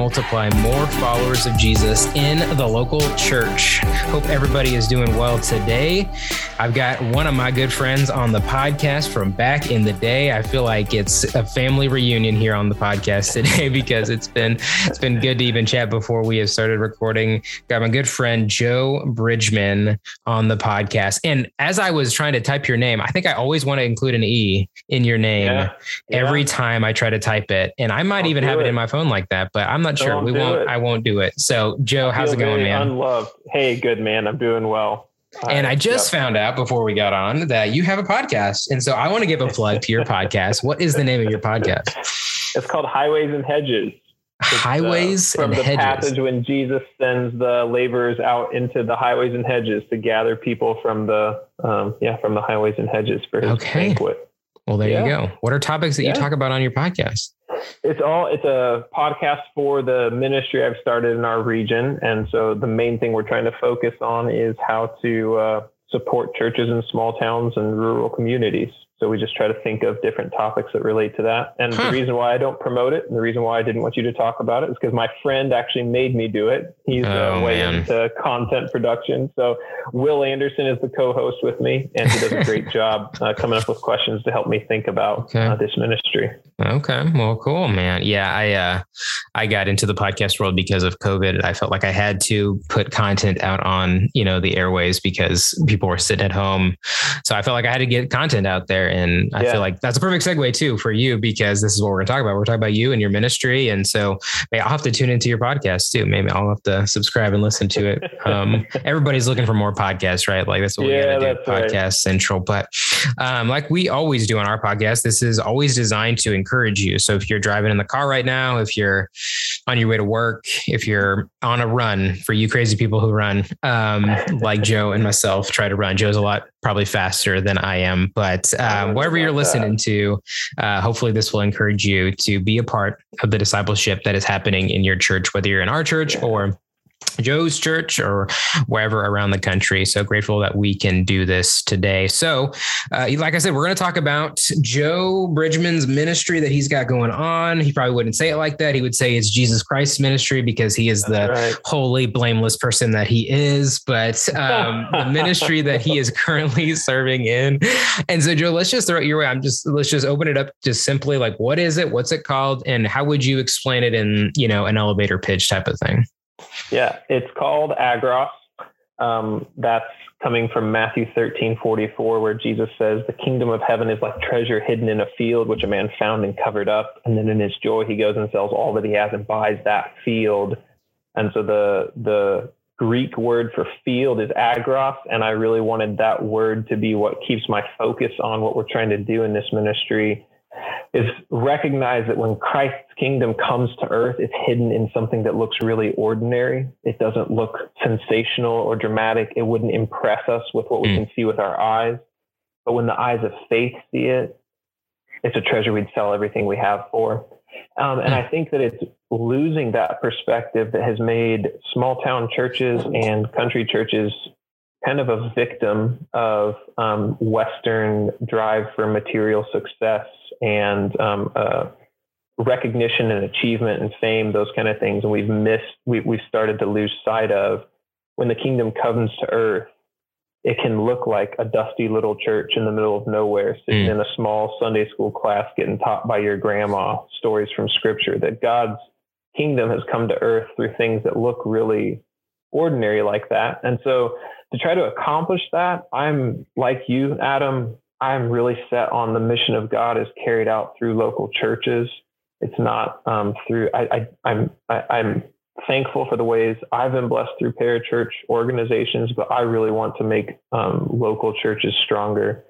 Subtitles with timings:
[0.00, 3.80] multiply more followers of Jesus in the local church.
[4.14, 6.08] Hope everybody is doing well today.
[6.60, 10.32] I've got one of my good friends on the podcast from back in the day.
[10.36, 14.58] I feel like it's a family reunion here on the podcast today because it's been
[14.84, 17.42] it's been good to even chat before we have started recording.
[17.68, 21.20] Got my good friend Joe Bridgman on the podcast.
[21.24, 23.84] And as I was trying to type your name, I think I always want to
[23.84, 25.72] include an E in your name yeah.
[26.10, 26.18] Yeah.
[26.18, 27.72] every time I try to type it.
[27.78, 28.66] And I might I'll even have it.
[28.66, 28.68] it.
[28.68, 30.08] in my phone like that, but I'm not sure.
[30.08, 30.68] Don't we won't, it.
[30.68, 31.40] I won't do it.
[31.40, 32.82] So Joe, how's it going, man?
[32.82, 33.30] Unloved.
[33.50, 34.26] Hey, good man.
[34.26, 35.09] I'm doing well.
[35.48, 36.20] And I just yep.
[36.20, 38.70] found out before we got on that you have a podcast.
[38.70, 40.64] And so I want to give a plug to your podcast.
[40.64, 41.94] What is the name of your podcast?
[42.54, 43.92] It's called Highways and Hedges.
[44.42, 45.84] It's, highways uh, from the hedges.
[45.84, 50.78] passage when Jesus sends the laborers out into the highways and hedges to gather people
[50.80, 53.88] from the um, yeah from the highways and hedges for his okay.
[53.88, 54.30] banquet.
[54.66, 55.04] Well, there yeah.
[55.04, 55.32] you go.
[55.40, 56.14] What are topics that yeah.
[56.14, 57.32] you talk about on your podcast?
[57.82, 62.54] It's all it's a podcast for the ministry I've started in our region, and so
[62.54, 66.82] the main thing we're trying to focus on is how to uh, support churches in
[66.90, 68.70] small towns and rural communities.
[69.00, 71.54] So we just try to think of different topics that relate to that.
[71.58, 71.86] And huh.
[71.90, 74.02] the reason why I don't promote it and the reason why I didn't want you
[74.02, 76.76] to talk about it is because my friend actually made me do it.
[76.84, 77.76] He's uh, oh, uh, way man.
[77.76, 79.30] into content production.
[79.36, 79.56] So
[79.94, 83.58] Will Anderson is the co-host with me and he does a great job uh, coming
[83.58, 85.46] up with questions to help me think about okay.
[85.46, 86.30] uh, this ministry.
[86.60, 87.10] Okay.
[87.14, 88.02] Well, cool, man.
[88.02, 88.34] Yeah.
[88.34, 88.82] I, uh,
[89.34, 91.42] I got into the podcast world because of COVID.
[91.42, 95.58] I felt like I had to put content out on, you know, the airways because
[95.66, 96.76] people were sitting at home.
[97.24, 99.52] So I felt like I had to get content out there and I yeah.
[99.52, 102.06] feel like that's a perfect segue too for you because this is what we're going
[102.06, 102.36] to talk about.
[102.36, 103.68] We're talking about you and your ministry.
[103.68, 104.18] And so
[104.50, 106.06] maybe I'll have to tune into your podcast too.
[106.06, 108.26] Maybe I'll have to subscribe and listen to it.
[108.26, 110.46] Um, everybody's looking for more podcasts, right?
[110.46, 111.92] Like that's what yeah, we got to do podcast right.
[111.92, 112.40] central.
[112.40, 112.68] But
[113.18, 116.98] um, like we always do on our podcast, this is always designed to encourage you.
[116.98, 119.08] So if you're driving in the car right now, if you're
[119.66, 123.10] on your way to work, if you're on a run for you crazy people who
[123.10, 124.06] run, um,
[124.40, 125.96] like Joe and myself try to run.
[125.96, 130.22] Joe's a lot probably faster than I am, but um, wherever you're listening to,
[130.58, 134.24] uh, hopefully this will encourage you to be a part of the discipleship that is
[134.24, 136.58] happening in your church, whether you're in our church or
[137.20, 138.28] Joe's church or
[138.66, 139.84] wherever around the country.
[139.84, 142.08] So grateful that we can do this today.
[142.08, 142.52] So,
[142.92, 146.86] uh, like I said, we're going to talk about Joe Bridgman's ministry that he's got
[146.86, 147.60] going on.
[147.60, 148.74] He probably wouldn't say it like that.
[148.74, 151.56] He would say it's Jesus Christ's ministry because he is That's the right.
[151.64, 153.80] holy, blameless person that he is.
[153.80, 157.58] But um, the ministry that he is currently serving in.
[158.08, 159.26] And so, Joe, let's just throw it your way.
[159.26, 161.90] I'm just let's just open it up just simply like what is it?
[161.90, 162.62] What's it called?
[162.66, 166.04] And how would you explain it in you know an elevator pitch type of thing?
[166.70, 168.28] Yeah, it's called Agros.
[168.98, 169.84] Um, that's
[170.22, 174.60] coming from Matthew 13, 44, where Jesus says, The kingdom of heaven is like treasure
[174.60, 176.96] hidden in a field, which a man found and covered up.
[177.04, 179.58] And then in his joy, he goes and sells all that he has and buys
[179.64, 180.56] that field.
[181.14, 184.96] And so the, the Greek word for field is agros.
[185.10, 188.70] And I really wanted that word to be what keeps my focus on what we're
[188.70, 190.26] trying to do in this ministry
[190.92, 195.56] is recognize that when Christ's kingdom comes to earth, it's hidden in something that looks
[195.62, 196.68] really ordinary.
[196.82, 199.32] It doesn't look sensational or dramatic.
[199.36, 200.96] It wouldn't impress us with what we mm.
[200.96, 201.98] can see with our eyes.
[202.64, 204.36] But when the eyes of faith see it,
[205.22, 207.26] it's a treasure we'd sell everything we have for.
[207.76, 208.14] Um, and.
[208.14, 213.64] I think that it's losing that perspective that has made small town churches and country
[213.64, 214.12] churches
[214.84, 220.06] kind of a victim of um, Western drive for material success
[220.40, 221.66] and um, uh,
[222.38, 225.02] recognition and achievement and fame, those kind of things.
[225.02, 227.64] And we've missed, we, we've started to lose sight of
[228.16, 229.68] when the kingdom comes to earth,
[230.42, 233.90] it can look like a dusty little church in the middle of nowhere, sitting mm.
[233.90, 238.40] in a small Sunday school class, getting taught by your grandma stories from scripture, that
[238.40, 238.78] God's
[239.36, 242.02] kingdom has come to earth through things that look really
[242.52, 243.60] ordinary like that.
[243.62, 244.16] And so
[244.52, 249.54] to try to accomplish that, I'm like you, Adam, I'm really set on the mission
[249.54, 251.88] of God is carried out through local churches.
[252.40, 253.68] It's not um, through.
[253.74, 255.22] I, I, I'm I, I'm
[255.66, 260.04] thankful for the ways I've been blessed through parachurch organizations, but I really want to
[260.04, 262.44] make um, local churches stronger.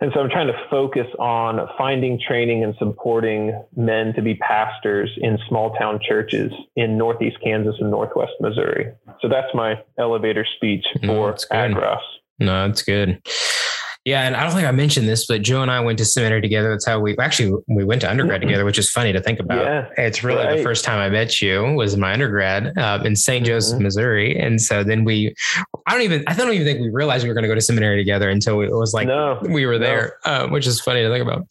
[0.00, 5.10] And so I'm trying to focus on finding training and supporting men to be pastors
[5.18, 8.92] in small town churches in Northeast Kansas and Northwest Missouri.
[9.20, 11.98] So that's my elevator speech for no, Agros.
[12.38, 13.20] No, that's good.
[14.04, 16.42] Yeah, and I don't think I mentioned this, but Joe and I went to seminary
[16.42, 16.70] together.
[16.70, 18.48] That's how we actually we went to undergrad mm-hmm.
[18.48, 19.64] together, which is funny to think about.
[19.64, 20.58] Yeah, it's really right.
[20.58, 23.44] the first time I met you was in my undergrad uh, in mm-hmm.
[23.44, 25.34] Joseph, Missouri, and so then we
[25.86, 27.60] I don't even I don't even think we realized we were going to go to
[27.60, 30.32] seminary together until it was like no, we were there, no.
[30.32, 31.46] uh, which is funny to think about.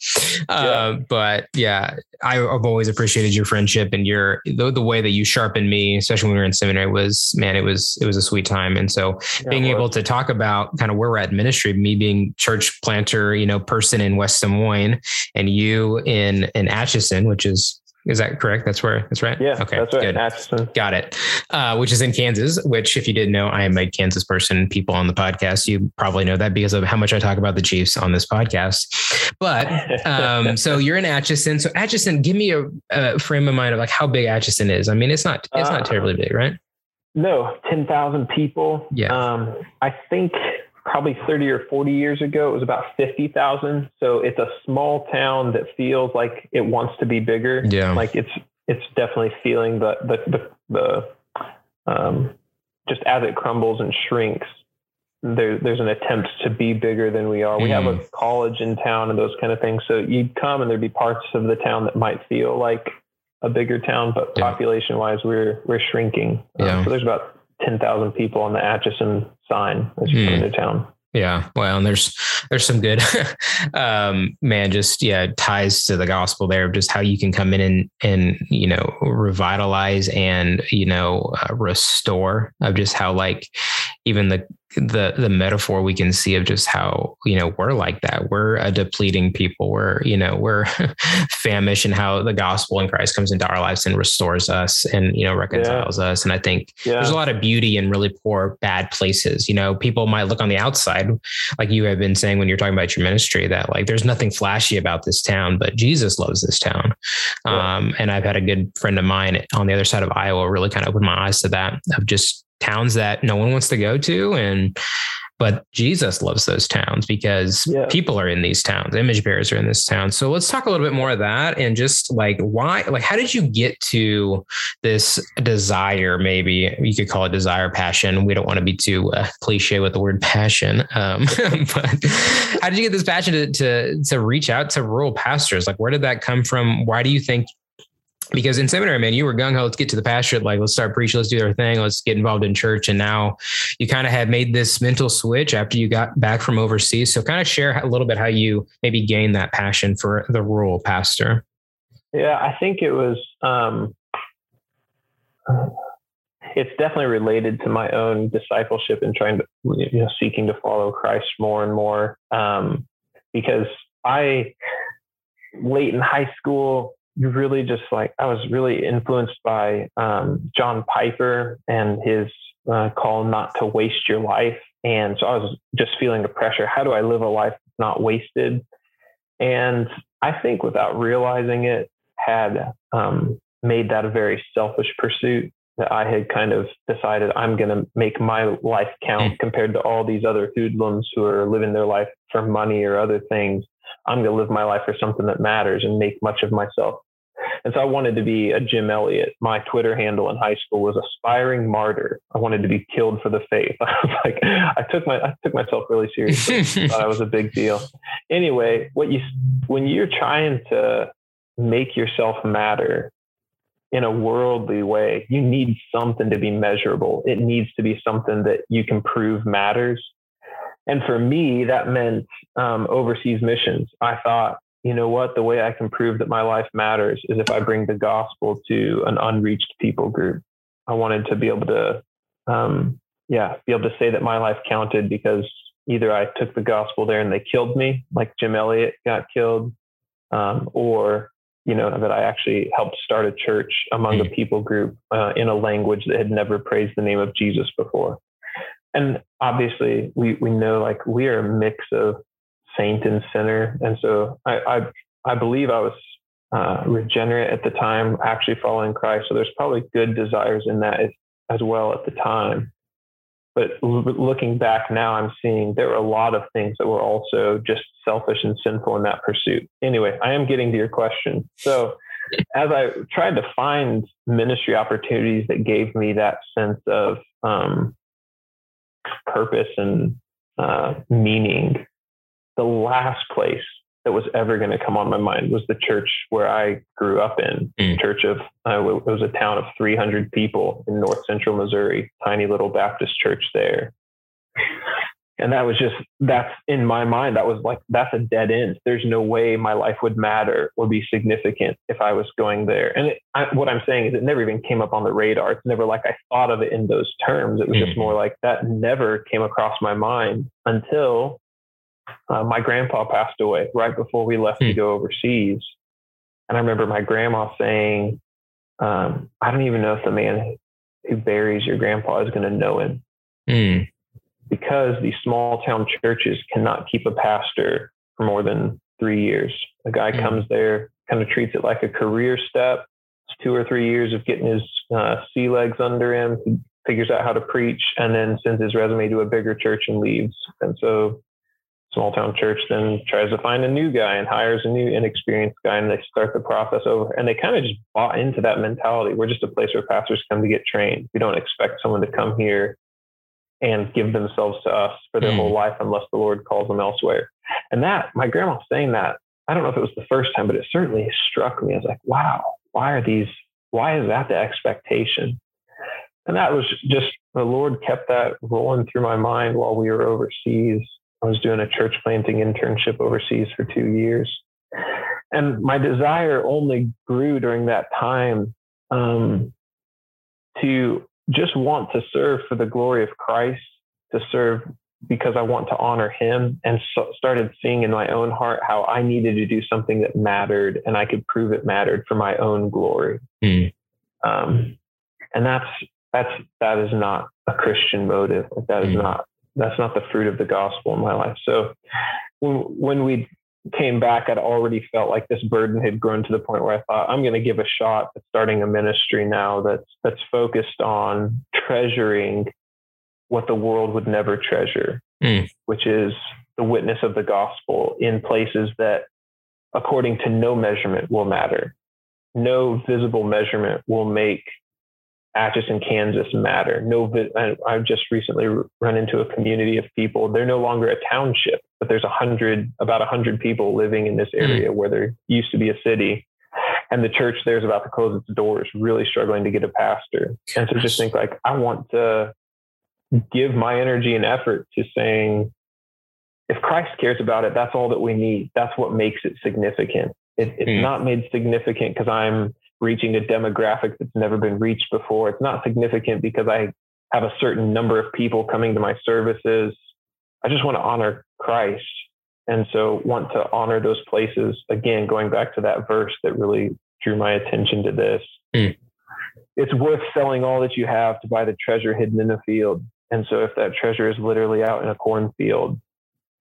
[0.50, 1.00] Uh, yeah.
[1.07, 5.24] But yeah, I, have always appreciated your friendship and your the, the, way that you
[5.24, 6.91] sharpened me, especially when we were in seminary.
[6.91, 8.75] Was man, it was it was a sweet time.
[8.75, 11.95] And so yeah, being able to talk about kind of where we're at ministry, me
[11.95, 15.00] being church planter, you know, person in West Des Moines,
[15.36, 18.65] and you in in Atchison, which is is that correct?
[18.65, 19.39] That's where that's right.
[19.39, 19.61] Yeah.
[19.61, 19.77] Okay.
[19.77, 20.50] That's right.
[20.50, 20.73] Good.
[20.73, 21.17] Got it.
[21.50, 22.61] Uh, which is in Kansas.
[22.65, 24.67] Which, if you didn't know, I am a Kansas person.
[24.67, 27.55] People on the podcast, you probably know that because of how much I talk about
[27.55, 29.33] the Chiefs on this podcast.
[29.39, 31.59] But um, so you're in Atchison.
[31.59, 34.89] So Atchison, give me a, a, frame of mind of like how big Atchison is.
[34.89, 36.57] I mean, it's not it's not uh, terribly big, right?
[37.15, 38.88] No, ten thousand people.
[38.91, 39.13] Yeah.
[39.13, 40.33] Um, I think
[40.85, 43.89] probably 30 or 40 years ago, it was about 50,000.
[44.00, 47.63] So it's a small town that feels like it wants to be bigger.
[47.65, 47.94] Yeah.
[47.94, 48.30] Like it's,
[48.68, 50.51] it's definitely feeling the, the, the,
[51.85, 52.31] the um,
[52.89, 54.47] just as it crumbles and shrinks,
[55.21, 57.57] there, there's an attempt to be bigger than we are.
[57.57, 57.74] We mm.
[57.74, 58.12] have a mm.
[58.12, 59.81] college in town and those kind of things.
[59.88, 62.89] So you'd come and there'd be parts of the town that might feel like
[63.41, 64.44] a bigger town, but yeah.
[64.44, 66.44] population wise, we're, we're shrinking.
[66.59, 66.77] Um, yeah.
[66.77, 70.44] Um, so there's about 10,000 people on the Atchison sign as you come hmm.
[70.44, 70.88] into town.
[71.13, 71.50] Yeah.
[71.55, 72.17] Well, and there's,
[72.50, 73.00] there's some good,
[73.75, 77.53] um, man, just, yeah, ties to the gospel there of just how you can come
[77.53, 83.47] in and, and, you know, revitalize and, you know, uh, restore of just how like
[84.05, 84.45] even the,
[84.75, 88.55] the the metaphor we can see of just how you know we're like that we're
[88.57, 90.65] a depleting people we're you know we're
[91.29, 95.15] famished and how the gospel in christ comes into our lives and restores us and
[95.15, 96.05] you know reconciles yeah.
[96.05, 96.94] us and i think yeah.
[96.94, 100.41] there's a lot of beauty in really poor bad places you know people might look
[100.41, 101.09] on the outside
[101.59, 104.31] like you have been saying when you're talking about your ministry that like there's nothing
[104.31, 106.94] flashy about this town but jesus loves this town
[107.45, 107.77] yeah.
[107.77, 110.50] um, and i've had a good friend of mine on the other side of iowa
[110.50, 113.68] really kind of opened my eyes to that of just towns that no one wants
[113.69, 114.77] to go to and
[115.44, 117.86] but Jesus loves those towns because yeah.
[117.88, 120.12] people are in these towns, image bearers are in this town.
[120.12, 123.18] So let's talk a little bit more of that and just like why, like, how
[123.18, 124.45] did you get to
[124.83, 126.18] this desire?
[126.18, 128.24] Maybe you could call it desire, passion.
[128.24, 131.25] We don't want to be too uh, cliche with the word passion, um,
[131.74, 132.06] but
[132.62, 135.68] how did you get this passion to, to to reach out to rural pastors?
[135.68, 136.86] Like, where did that come from?
[136.86, 137.48] Why do you think
[138.33, 139.63] because in seminary, man, you were gung ho.
[139.63, 140.44] Let's get to the pastorate.
[140.44, 141.19] Like, let's start preaching.
[141.19, 141.80] Let's do our thing.
[141.80, 142.89] Let's get involved in church.
[142.89, 143.38] And now
[143.80, 147.13] you kind of had made this mental switch after you got back from overseas.
[147.13, 150.41] So, kind of share a little bit how you maybe gained that passion for the
[150.41, 151.45] rural pastor.
[152.12, 153.18] Yeah, I think it was.
[153.41, 153.95] Um,
[156.56, 160.91] it's definitely related to my own discipleship and trying to, you know, seeking to follow
[160.91, 162.18] Christ more and more.
[162.31, 162.88] Um,
[163.31, 163.65] because
[164.06, 164.53] I,
[165.59, 171.60] late in high school, really just like I was really influenced by um, John Piper
[171.68, 172.27] and his
[172.71, 174.57] uh, call not to waste your life.
[174.83, 176.68] And so I was just feeling the pressure.
[176.68, 178.65] How do I live a life not wasted?
[179.39, 179.88] And
[180.21, 186.10] I think without realizing it, had um, made that a very selfish pursuit that I
[186.10, 189.39] had kind of decided I'm going to make my life count mm.
[189.39, 193.19] compared to all these other hoodlums who are living their life for money or other
[193.30, 193.65] things.
[194.06, 197.00] I'm going to live my life for something that matters and make much of myself.
[197.66, 199.34] And so I wanted to be a Jim Elliot.
[199.40, 202.20] My Twitter handle in high school was aspiring martyr.
[202.34, 203.75] I wanted to be killed for the faith.
[203.82, 206.88] I was like, I took my, I took myself really seriously.
[206.88, 207.82] thought I was a big deal.
[208.29, 209.22] Anyway, what you,
[209.67, 211.12] when you're trying to
[211.58, 213.12] make yourself matter
[213.91, 217.24] in a worldly way, you need something to be measurable.
[217.25, 220.03] It needs to be something that you can prove matters.
[220.88, 223.90] And for me, that meant um, overseas missions.
[224.02, 225.36] I thought, you know what?
[225.36, 228.60] The way I can prove that my life matters is if I bring the gospel
[228.68, 230.44] to an unreached people group.
[230.88, 232.04] I wanted to be able to,
[232.48, 233.00] um,
[233.30, 235.50] yeah, be able to say that my life counted because
[235.88, 239.74] either I took the gospel there and they killed me, like Jim Elliot got killed,
[240.32, 241.30] um, or
[241.66, 244.34] you know that I actually helped start a church among a hmm.
[244.34, 248.18] people group uh, in a language that had never praised the name of Jesus before.
[248.93, 252.15] And obviously, we we know like we are a mix of
[252.77, 253.77] saint and sinner.
[253.81, 255.93] And so I, I, I believe I was
[256.55, 259.25] uh, regenerate at the time, actually following Christ.
[259.27, 261.09] So there's probably good desires in that as,
[261.50, 262.71] as well at the time.
[263.55, 267.01] But l- looking back now, I'm seeing there were a lot of things that were
[267.01, 269.69] also just selfish and sinful in that pursuit.
[269.81, 271.50] Anyway, I am getting to your question.
[271.57, 271.95] So
[272.55, 277.95] as I tried to find ministry opportunities that gave me that sense of um,
[279.25, 280.15] purpose and
[280.57, 281.86] uh, meaning,
[282.57, 283.63] the last place
[284.05, 287.22] that was ever going to come on my mind was the church where I grew
[287.22, 287.74] up in.
[287.79, 288.00] Mm.
[288.00, 292.45] Church of uh, it was a town of 300 people in north central Missouri, tiny
[292.45, 293.93] little Baptist church there.
[295.40, 298.78] And that was just that's in my mind that was like that's a dead end
[298.86, 302.96] there's no way my life would matter or be significant if i was going there
[302.98, 305.54] and it, I, what i'm saying is it never even came up on the radar
[305.54, 307.86] it's never like i thought of it in those terms it was mm-hmm.
[307.86, 311.40] just more like that never came across my mind until
[312.30, 314.70] uh, my grandpa passed away right before we left mm-hmm.
[314.70, 314.80] to hmm.
[314.80, 315.62] go overseas
[316.50, 318.20] and i remember my grandma saying
[318.80, 320.58] um, i don't even know if the man
[321.10, 323.04] who buries your grandpa is going to know him
[323.50, 323.88] mm
[324.63, 329.53] because these small town churches cannot keep a pastor for more than three years.
[329.86, 330.22] A guy mm-hmm.
[330.22, 332.86] comes there, kind of treats it like a career step.
[333.27, 334.62] It's two or three years of getting his
[334.96, 336.38] uh, sea legs under him.
[336.46, 339.84] He figures out how to preach and then sends his resume to a bigger church
[339.88, 340.36] and leaves.
[340.62, 341.22] And so
[341.93, 345.58] small town church then tries to find a new guy and hires a new inexperienced
[345.63, 348.60] guy and they start the process over and they kind of just bought into that
[348.60, 352.01] mentality we're just a place where pastors come to get trained we don't expect someone
[352.01, 352.77] to come here
[353.63, 355.38] and give themselves to us for their mm.
[355.38, 357.32] whole life unless the Lord calls them elsewhere.
[357.72, 359.15] And that, my grandma saying that,
[359.48, 361.84] I don't know if it was the first time, but it certainly struck me as
[361.84, 362.43] like, wow,
[362.74, 363.27] why are these,
[363.72, 365.39] why is that the expectation?
[366.25, 370.03] And that was just the Lord kept that rolling through my mind while we were
[370.03, 370.82] overseas.
[371.24, 374.29] I was doing a church planting internship overseas for two years.
[375.32, 378.53] And my desire only grew during that time
[378.91, 379.53] um,
[380.62, 383.62] to just want to serve for the glory of Christ,
[384.12, 384.62] to serve
[385.08, 388.86] because I want to honor him and so started seeing in my own heart how
[388.86, 392.38] I needed to do something that mattered and I could prove it mattered for my
[392.38, 393.20] own glory.
[393.44, 393.74] Mm.
[394.24, 394.77] Um,
[395.36, 395.65] and that's,
[396.13, 398.46] that's, that is not a Christian motive.
[398.68, 399.03] That is mm.
[399.03, 399.25] not,
[399.56, 401.38] that's not the fruit of the gospel in my life.
[401.44, 401.74] So
[402.39, 403.27] when, when we
[403.72, 406.82] came back, I'd already felt like this burden had grown to the point where I
[406.82, 410.82] thought I'm going to give a shot at starting a ministry now that's that's focused
[410.82, 412.51] on treasuring
[413.29, 415.50] what the world would never treasure, mm.
[415.65, 416.13] which is
[416.58, 419.03] the witness of the gospel in places that,
[419.74, 421.74] according to no measurement, will matter.
[422.36, 424.43] No visible measurement will make
[425.36, 426.82] Atchison, Kansas matter.
[426.82, 427.12] No,
[427.68, 428.46] I've just recently
[428.80, 430.32] run into a community of people.
[430.32, 434.16] They're no longer a township, but there's a hundred, about a hundred people living in
[434.16, 434.42] this hmm.
[434.42, 436.28] area where there used to be a city.
[436.92, 439.70] And the church there is about to close its doors, really struggling to get a
[439.70, 440.36] pastor.
[440.56, 442.34] And so just think like, I want to
[443.32, 445.52] give my energy and effort to saying,
[446.50, 448.52] if Christ cares about it, that's all that we need.
[448.54, 450.12] That's what makes it significant.
[450.38, 450.82] It, it's mm.
[450.82, 455.30] not made significant because I'm reaching a demographic that's never been reached before.
[455.30, 456.74] It's not significant because I
[457.13, 459.74] have a certain number of people coming to my services.
[460.44, 461.86] I just want to honor Christ.
[462.46, 464.62] And so want to honor those places.
[464.70, 468.22] Again, going back to that verse that really drew my attention to this.
[468.54, 468.75] Mm.
[469.56, 472.84] It's worth selling all that you have to buy the treasure hidden in a field.
[473.12, 475.80] And so if that treasure is literally out in a cornfield,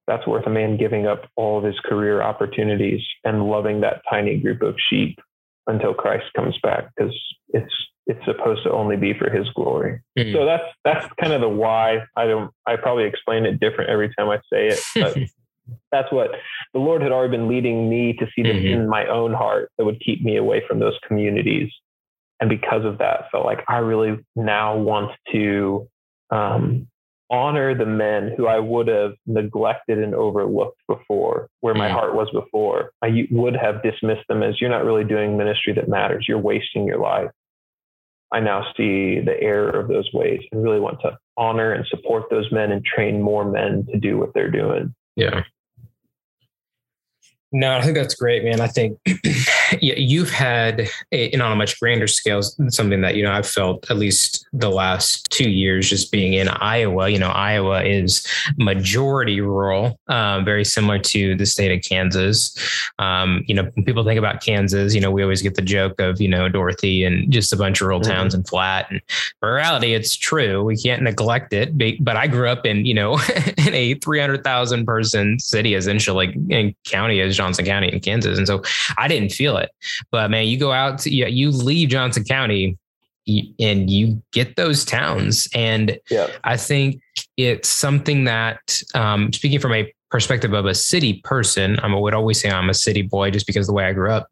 [0.09, 4.39] that's worth a man giving up all of his career opportunities and loving that tiny
[4.39, 5.21] group of sheep
[5.66, 7.14] until Christ comes back because
[7.50, 7.73] it's
[8.07, 10.00] it's supposed to only be for his glory.
[10.19, 10.35] Mm-hmm.
[10.35, 12.00] So that's that's kind of the why.
[12.16, 15.16] I don't I probably explain it different every time I say it, but
[15.92, 16.31] that's what
[16.73, 18.83] the Lord had already been leading me to see this mm-hmm.
[18.83, 21.71] in my own heart that would keep me away from those communities.
[22.40, 25.88] And because of that, felt like I really now want to
[26.31, 26.88] um,
[27.33, 31.93] honor the men who I would have neglected and overlooked before, where my mm.
[31.93, 32.93] heart was before.
[33.03, 36.27] I would have dismissed them as you're not really doing ministry that matters.
[36.29, 37.31] You're wasting your life.
[38.33, 42.25] I now see the error of those ways and really want to honor and support
[42.31, 44.95] those men and train more men to do what they're doing.
[45.17, 45.43] Yeah.
[47.51, 48.61] No, I think that's great, man.
[48.61, 48.99] I think
[49.81, 53.97] you've had, a, on a much grander scale, something that you know I've felt at
[53.97, 57.09] least the last two years, just being in Iowa.
[57.09, 58.26] You know, Iowa is
[58.57, 62.57] majority rural, um, very similar to the state of Kansas.
[62.99, 66.00] Um, you know, when people think about Kansas, you know, we always get the joke
[66.00, 68.12] of you know Dorothy and just a bunch of rural mm-hmm.
[68.12, 68.91] towns and flat.
[68.91, 69.00] And
[69.41, 70.62] for reality, it's true.
[70.64, 72.05] We can't neglect it.
[72.05, 73.14] But I grew up in you know
[73.59, 78.38] in a three hundred thousand person city, essentially in county as Johnson County in Kansas.
[78.38, 78.62] And so
[78.99, 79.62] I didn't feel it.
[80.11, 82.78] But man, you go out, to, you, you leave Johnson County
[83.26, 85.49] and you get those towns.
[85.54, 86.28] And yeah.
[86.45, 87.00] I think
[87.37, 92.40] it's something that, um, speaking from a perspective of a city person, I would always
[92.40, 94.28] say I'm a city boy just because of the way I grew up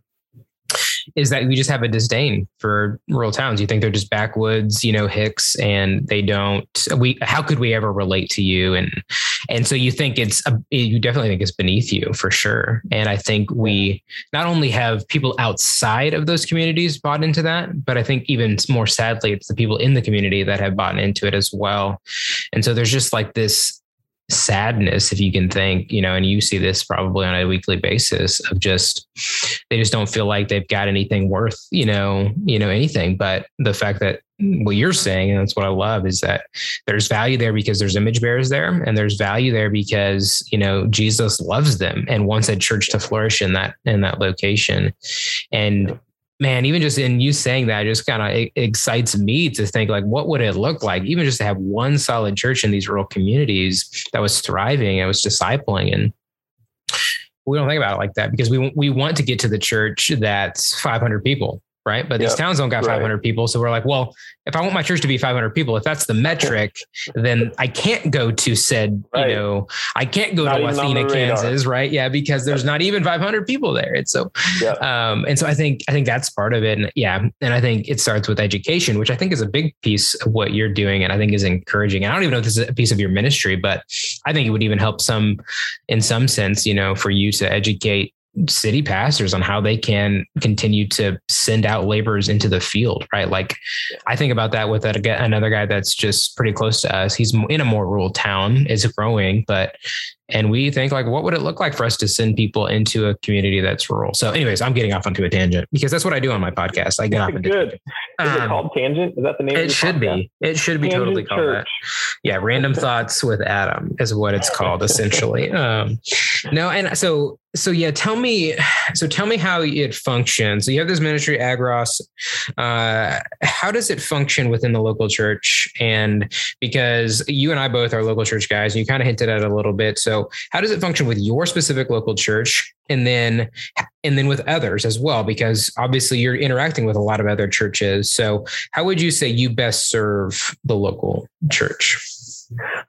[1.16, 3.60] is that we just have a disdain for rural towns.
[3.60, 6.86] You think they're just backwoods, you know, hicks, and they don't.
[6.96, 8.74] We how could we ever relate to you?
[8.74, 9.02] And
[9.48, 12.82] and so you think it's a, you definitely think it's beneath you for sure.
[12.90, 14.02] And I think we
[14.32, 18.56] not only have people outside of those communities bought into that, but I think even
[18.68, 22.00] more sadly, it's the people in the community that have bought into it as well.
[22.52, 23.79] And so there's just like this
[24.30, 27.76] sadness if you can think you know and you see this probably on a weekly
[27.76, 29.06] basis of just
[29.70, 33.16] they just don't feel like they've got anything worth you know you know anything.
[33.16, 34.20] But the fact that
[34.62, 36.46] what you're saying and that's what i love is that
[36.86, 40.86] there's value there because there's image bearers there and there's value there because you know
[40.86, 44.94] jesus loves them and wants a church to flourish in that in that location.
[45.52, 45.98] And
[46.40, 50.04] man, even just in you saying that, just kind of excites me to think like,
[50.04, 53.04] what would it look like, even just to have one solid church in these rural
[53.04, 56.12] communities that was thriving, and was discipling, and
[57.46, 59.58] we don't think about it like that because we we want to get to the
[59.58, 62.08] church that's 500 people, right?
[62.08, 62.96] But these towns don't got right.
[62.96, 63.48] 500 people.
[63.48, 64.14] So we're like, well,
[64.46, 66.76] if I want my church to be 500 people, if that's the metric,
[67.14, 69.30] then I can't go to said, right.
[69.30, 71.90] you know, I can't go not to Athena, Kansas, right?
[71.90, 73.94] Yeah, because there's not even 500 people there.
[73.94, 74.30] It's so,
[74.80, 76.78] um, and so I think I think that's part of it.
[76.78, 79.74] And yeah, and I think it starts with education, which I think is a big
[79.82, 82.04] piece of what you're doing, and I think is encouraging.
[82.04, 83.84] And I don't even know if this is a piece of your ministry, but
[84.26, 85.38] I think it would even help some,
[85.88, 88.14] in some sense, you know, for you to educate
[88.48, 93.28] city pastors on how they can continue to send out laborers into the field, right?
[93.28, 93.56] Like
[94.06, 97.14] I think about that with that, another guy that's just pretty close to us.
[97.14, 99.74] He's in a more rural town, is growing, but
[100.32, 103.06] and we think like what would it look like for us to send people into
[103.06, 104.14] a community that's rural?
[104.14, 106.50] So anyways i'm getting off onto a tangent because that's what i do on my
[106.50, 107.00] podcast.
[107.00, 107.80] I get off into good.
[108.18, 109.14] um, is it um, called tangent?
[109.16, 110.00] Is that the name it should podcast?
[110.00, 111.68] be it should be tangent totally called Church.
[111.82, 115.50] that yeah random thoughts with adam is what it's called essentially.
[115.60, 115.98] Um
[116.52, 118.56] no and so so yeah tell me
[118.94, 120.64] so tell me how it functions.
[120.64, 122.00] So you have this ministry agros.
[122.56, 125.68] Uh how does it function within the local church?
[125.80, 129.28] And because you and i both are local church guys and you kind of hinted
[129.28, 129.98] at it a little bit.
[129.98, 130.19] So
[130.50, 133.48] how does it function with your specific local church and then
[134.02, 137.48] and then with others as well because obviously you're interacting with a lot of other
[137.48, 138.10] churches.
[138.10, 141.98] So how would you say you best serve the local church?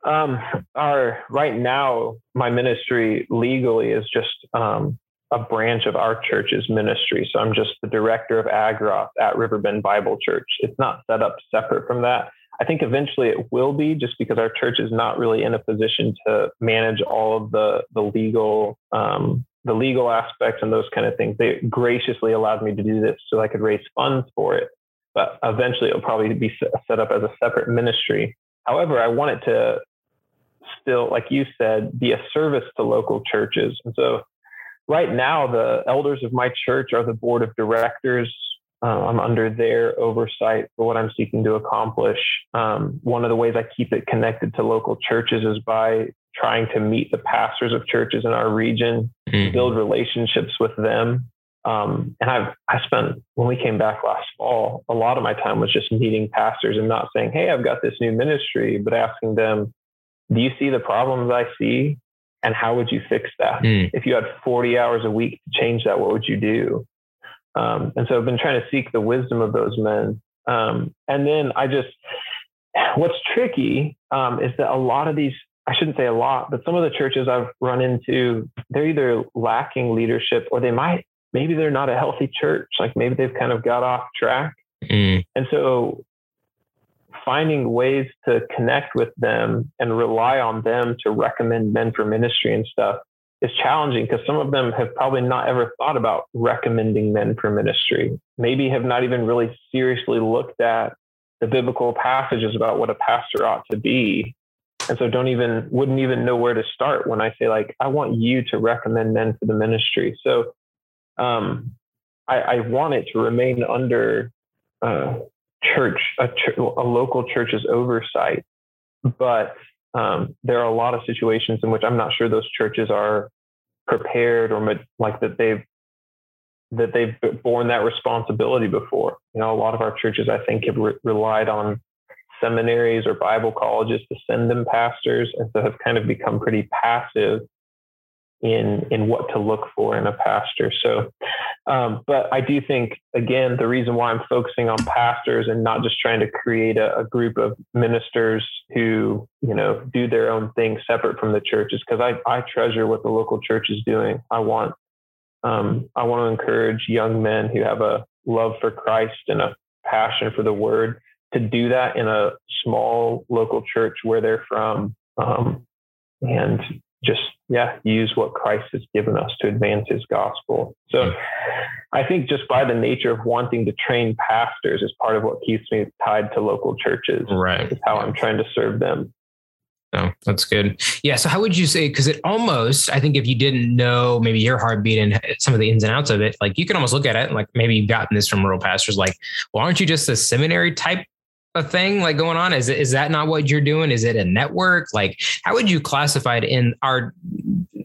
[0.06, 0.40] Um,
[0.76, 4.98] our right now, my ministry legally is just um,
[5.32, 7.30] a branch of our church's ministry.
[7.32, 10.48] So I'm just the director of Agros at Riverbend Bible Church.
[10.60, 12.32] It's not set up separate from that.
[12.62, 15.60] I think eventually it will be just because our church is not really in a
[15.60, 21.08] position to manage all of the the legal um, the legal aspects and those kind
[21.08, 21.38] of things.
[21.40, 24.70] They graciously allowed me to do this so I could raise funds for it.
[25.16, 26.56] But eventually it'll probably be
[26.88, 28.38] set up as a separate ministry.
[28.66, 29.80] However, I want it to
[30.82, 33.80] still, like you said, be a service to local churches.
[33.86, 34.22] And so
[34.88, 38.34] right now, the elders of my church are the board of directors
[38.84, 42.20] uh, I'm under their oversight for what I'm seeking to accomplish.
[42.54, 46.68] Um, one of the ways I keep it connected to local churches is by trying
[46.74, 49.54] to meet the pastors of churches in our region, mm-hmm.
[49.54, 51.26] build relationships with them.
[51.64, 55.34] Um, and I've I spent when we came back last fall, a lot of my
[55.34, 58.96] time was just meeting pastors and not saying, "Hey, I've got this new ministry," but
[58.96, 59.72] asking them,
[60.34, 62.00] "Do you see the problems I see,
[62.42, 63.62] and how would you fix that?
[63.62, 63.92] Mm.
[63.94, 66.88] If you had 40 hours a week to change that, what would you do?"
[67.56, 70.22] Um, and so I've been trying to seek the wisdom of those men.
[70.48, 71.90] Um, and then I just,
[72.96, 75.34] what's tricky um, is that a lot of these,
[75.68, 79.24] I shouldn't say a lot, but some of the churches I've run into, they're either
[79.36, 82.70] lacking leadership or they might, maybe they're not a healthy church.
[82.80, 84.54] Like maybe they've kind of got off track.
[84.84, 85.24] Mm.
[85.36, 86.04] And so
[87.24, 92.54] finding ways to connect with them and rely on them to recommend men for ministry
[92.54, 92.98] and stuff
[93.42, 97.50] is challenging because some of them have probably not ever thought about recommending men for
[97.50, 100.94] ministry, maybe have not even really seriously looked at
[101.40, 104.36] the biblical passages about what a pastor ought to be.
[104.88, 107.88] And so don't even, wouldn't even know where to start when I say, like, I
[107.88, 110.20] want you to recommend men for the ministry.
[110.24, 110.54] So
[111.18, 111.72] um,
[112.28, 114.32] I, I want it to remain under
[114.82, 115.20] uh,
[115.64, 118.44] church, a, ch- a local church's oversight.
[119.04, 119.56] But
[119.94, 123.30] um, there are a lot of situations in which I'm not sure those churches are
[123.88, 125.64] prepared or like that they've
[126.72, 129.18] that they've borne that responsibility before.
[129.34, 131.82] You know, a lot of our churches, I think, have re- relied on
[132.42, 136.70] seminaries or Bible colleges to send them pastors, and so have kind of become pretty
[136.82, 137.42] passive
[138.42, 140.72] in in what to look for in a pastor.
[140.82, 141.12] So,
[141.68, 145.84] um, but I do think again the reason why I'm focusing on pastors and not
[145.84, 150.52] just trying to create a, a group of ministers who you know do their own
[150.54, 153.84] thing separate from the church is because I I treasure what the local church is
[153.86, 154.22] doing.
[154.32, 154.74] I want
[155.44, 159.56] um, I want to encourage young men who have a love for Christ and a
[159.86, 161.00] passion for the word
[161.34, 162.32] to do that in a
[162.64, 165.66] small local church where they're from um,
[166.22, 166.60] and
[167.04, 171.14] just yeah use what christ has given us to advance his gospel so
[171.94, 175.42] i think just by the nature of wanting to train pastors is part of what
[175.46, 179.14] keeps me tied to local churches right is how i'm trying to serve them
[179.94, 180.82] no, oh, that's good.
[181.04, 181.18] Yeah.
[181.18, 181.90] So, how would you say?
[181.90, 185.60] Because it almost, I think, if you didn't know maybe your heartbeat and some of
[185.60, 187.76] the ins and outs of it, like you can almost look at it like maybe
[187.76, 189.18] you've gotten this from rural pastors, like,
[189.54, 191.06] well, aren't you just a seminary type
[191.56, 192.54] a thing like going on?
[192.54, 193.92] Is is that not what you're doing?
[193.92, 194.88] Is it a network?
[194.94, 197.14] Like, how would you classify it in our,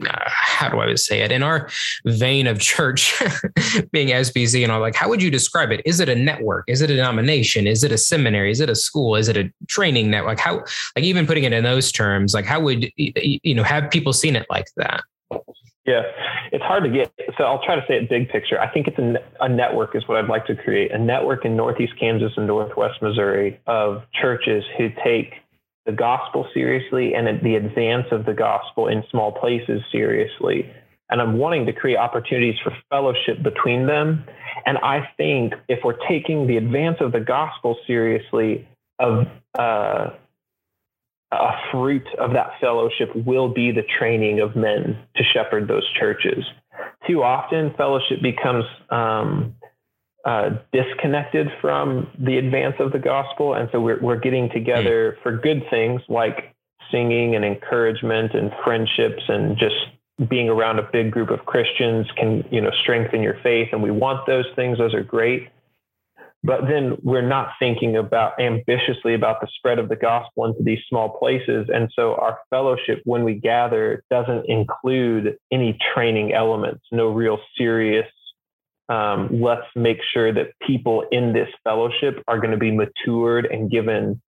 [0.08, 1.32] uh, how do I say it?
[1.32, 1.68] In our
[2.04, 3.20] vein of church
[3.92, 5.82] being SBC and all, like, how would you describe it?
[5.84, 6.64] Is it a network?
[6.68, 7.66] Is it a denomination?
[7.66, 8.50] Is it a seminary?
[8.50, 9.16] Is it a school?
[9.16, 10.38] Is it a training network?
[10.38, 10.56] How,
[10.94, 14.36] like, even putting it in those terms, like, how would, you know, have people seen
[14.36, 15.02] it like that?
[15.86, 16.02] Yeah,
[16.50, 17.12] it's hard to get.
[17.38, 18.60] So I'll try to say it big picture.
[18.60, 21.56] I think it's a, a, network is what I'd like to create a network in
[21.56, 25.34] Northeast Kansas and Northwest Missouri of churches who take
[25.86, 30.68] the gospel seriously and the advance of the gospel in small places seriously.
[31.08, 34.24] And I'm wanting to create opportunities for fellowship between them.
[34.66, 38.66] And I think if we're taking the advance of the gospel seriously,
[38.98, 40.10] of uh,
[41.32, 46.44] a fruit of that fellowship will be the training of men to shepherd those churches.
[47.06, 49.54] Too often, fellowship becomes um,
[50.24, 53.54] uh, disconnected from the advance of the gospel.
[53.54, 55.22] And so we're, we're getting together mm.
[55.22, 56.54] for good things like
[56.90, 59.74] singing and encouragement and friendships and just
[60.28, 63.68] being around a big group of Christians can, you know, strengthen your faith.
[63.72, 64.78] And we want those things.
[64.78, 65.48] Those are great
[66.44, 70.78] but then we're not thinking about ambitiously about the spread of the gospel into these
[70.88, 71.68] small places.
[71.72, 78.06] And so our fellowship when we gather doesn't include any training elements no real serious
[78.88, 83.70] um, let's make sure that people in this fellowship are going to be matured and
[83.70, 84.20] given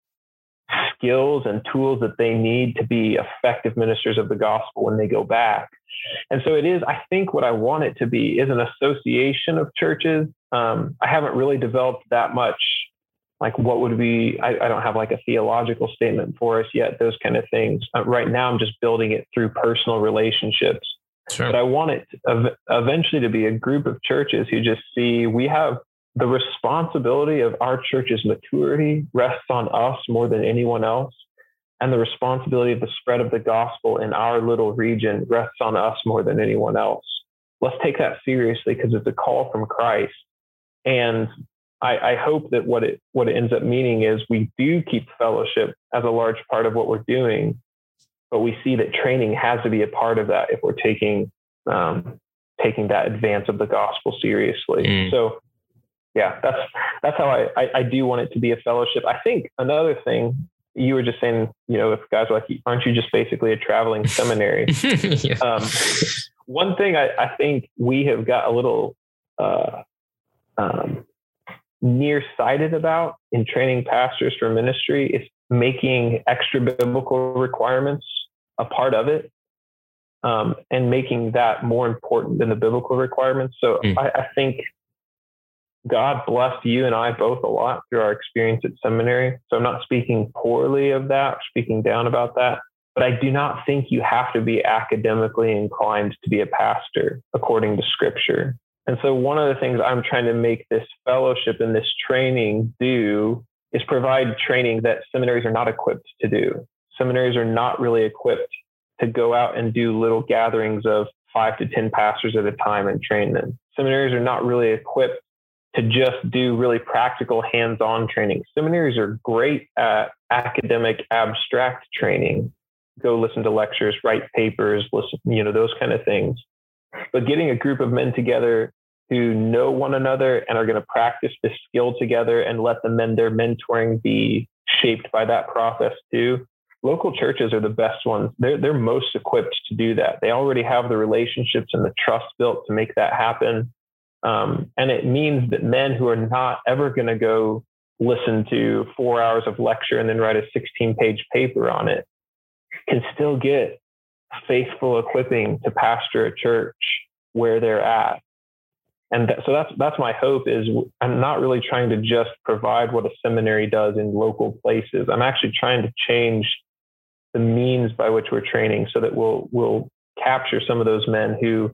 [0.97, 5.07] skills and tools that they need to be effective ministers of the gospel when they
[5.07, 5.69] go back.
[6.29, 9.57] And so it is, I think what I want it to be is an association
[9.57, 10.27] of churches.
[10.51, 12.61] Um, I haven't really developed that much.
[13.39, 16.97] Like, what would be, I, I, don't have like a theological statement for us yet,
[16.97, 17.83] those kind of things.
[17.95, 20.87] Uh, right now, I'm just building it through personal relationships.
[21.29, 21.51] Sure.
[21.51, 25.27] But I want it to, eventually to be a group of churches who just see
[25.27, 25.77] we have
[26.17, 31.13] the responsibility of our church's maturity rests on us more than anyone else.
[31.79, 35.77] And the responsibility of the spread of the gospel in our little region rests on
[35.77, 37.05] us more than anyone else.
[37.61, 40.13] Let's take that seriously because it's a call from Christ.
[40.85, 41.27] And
[41.81, 45.07] I, I, hope that what it what it ends up meaning is we do keep
[45.19, 47.61] fellowship as a large part of what we're doing,
[48.31, 51.31] but we see that training has to be a part of that if we're taking
[51.69, 52.19] um,
[52.63, 54.83] taking that advance of the gospel seriously.
[54.83, 55.11] Mm.
[55.11, 55.39] So
[56.17, 56.57] yeah, that's
[57.03, 59.03] that's how I, I, I do want it to be a fellowship.
[59.05, 62.85] I think another thing you were just saying, you know, if guys are like, aren't
[62.85, 64.65] you just basically a traveling seminary?
[64.67, 65.37] yeah.
[65.41, 65.63] um,
[66.47, 68.95] one thing I, I, think we have got a little
[69.37, 69.83] uh,
[70.57, 71.05] um,
[71.81, 78.05] nearsighted about in training pastors for ministry is making extra biblical requirements
[78.57, 79.31] a part of it
[80.23, 83.55] um, and making that more important than the biblical requirements.
[83.61, 83.95] So mm.
[83.97, 84.61] I, I think
[85.87, 89.37] God blessed you and I both a lot through our experience at seminary.
[89.49, 92.59] So I'm not speaking poorly of that, or speaking down about that.
[92.95, 97.21] But I do not think you have to be academically inclined to be a pastor
[97.33, 98.55] according to scripture.
[98.87, 102.73] And so one of the things I'm trying to make this fellowship and this training
[102.79, 106.65] do is provide training that seminaries are not equipped to do.
[106.97, 108.49] Seminaries are not really equipped
[109.01, 112.87] to go out and do little gatherings of five to 10 pastors at a time
[112.87, 113.59] and train them.
[113.75, 115.21] Seminaries are not really equipped
[115.75, 118.43] to just do really practical hands-on training.
[118.55, 122.51] Seminaries are great at academic abstract training.
[123.01, 126.39] Go listen to lectures, write papers, listen, you know, those kind of things.
[127.13, 128.73] But getting a group of men together
[129.09, 132.89] who know one another and are going to practice this skill together and let the
[132.89, 134.49] men their mentoring be
[134.81, 136.45] shaped by that process too.
[136.83, 138.31] Local churches are the best ones.
[138.37, 140.19] They're they're most equipped to do that.
[140.21, 143.73] They already have the relationships and the trust built to make that happen.
[144.27, 147.63] Um, and it means that men who are not ever going to go
[147.97, 152.05] listen to four hours of lecture and then write a 16 page paper on it
[152.89, 153.79] can still get
[154.45, 156.75] faithful equipping to pastor a church
[157.31, 158.21] where they're at.
[159.11, 160.67] And th- so that's that's my hope is
[160.99, 165.07] I'm not really trying to just provide what a seminary does in local places.
[165.09, 166.45] I'm actually trying to change
[167.33, 169.89] the means by which we're training so that we'll we'll
[170.21, 171.71] capture some of those men who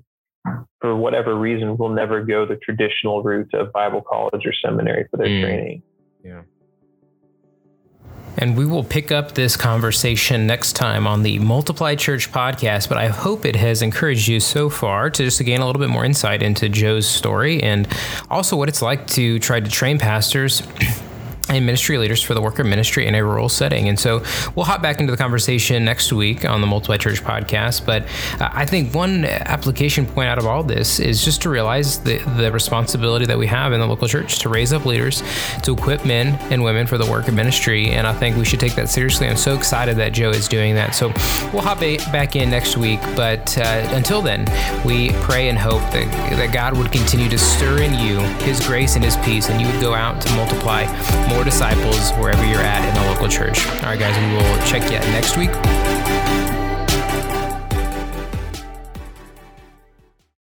[0.80, 5.18] for whatever reason, will never go the traditional route of Bible college or seminary for
[5.18, 5.42] their mm.
[5.42, 5.84] training.
[6.24, 6.42] Yeah.
[8.38, 12.90] And we will pick up this conversation next time on the Multiply Church podcast.
[12.90, 15.80] But I hope it has encouraged you so far to just to gain a little
[15.80, 17.88] bit more insight into Joe's story and
[18.30, 20.64] also what it's like to try to train pastors
[21.54, 23.88] and ministry leaders for the work of ministry in a rural setting.
[23.88, 24.24] And so
[24.56, 27.86] we'll hop back into the conversation next week on the Multiply Church podcast.
[27.86, 28.04] But
[28.42, 32.18] uh, I think one application point out of all this is just to realize the,
[32.38, 35.22] the responsibility that we have in the local church to raise up leaders,
[35.64, 37.90] to equip men and women for the work of ministry.
[37.90, 39.28] And I think we should take that seriously.
[39.28, 40.96] I'm so excited that Joe is doing that.
[40.96, 41.08] So
[41.52, 43.02] we'll hop back in next week.
[43.16, 44.46] But uh, until then,
[44.86, 48.96] we pray and hope that, that God would continue to stir in you his grace
[48.96, 50.86] and his peace, and you would go out to multiply
[51.30, 53.66] more disciples wherever you're at in the local church.
[53.68, 55.93] All right, guys, we will check you out next week.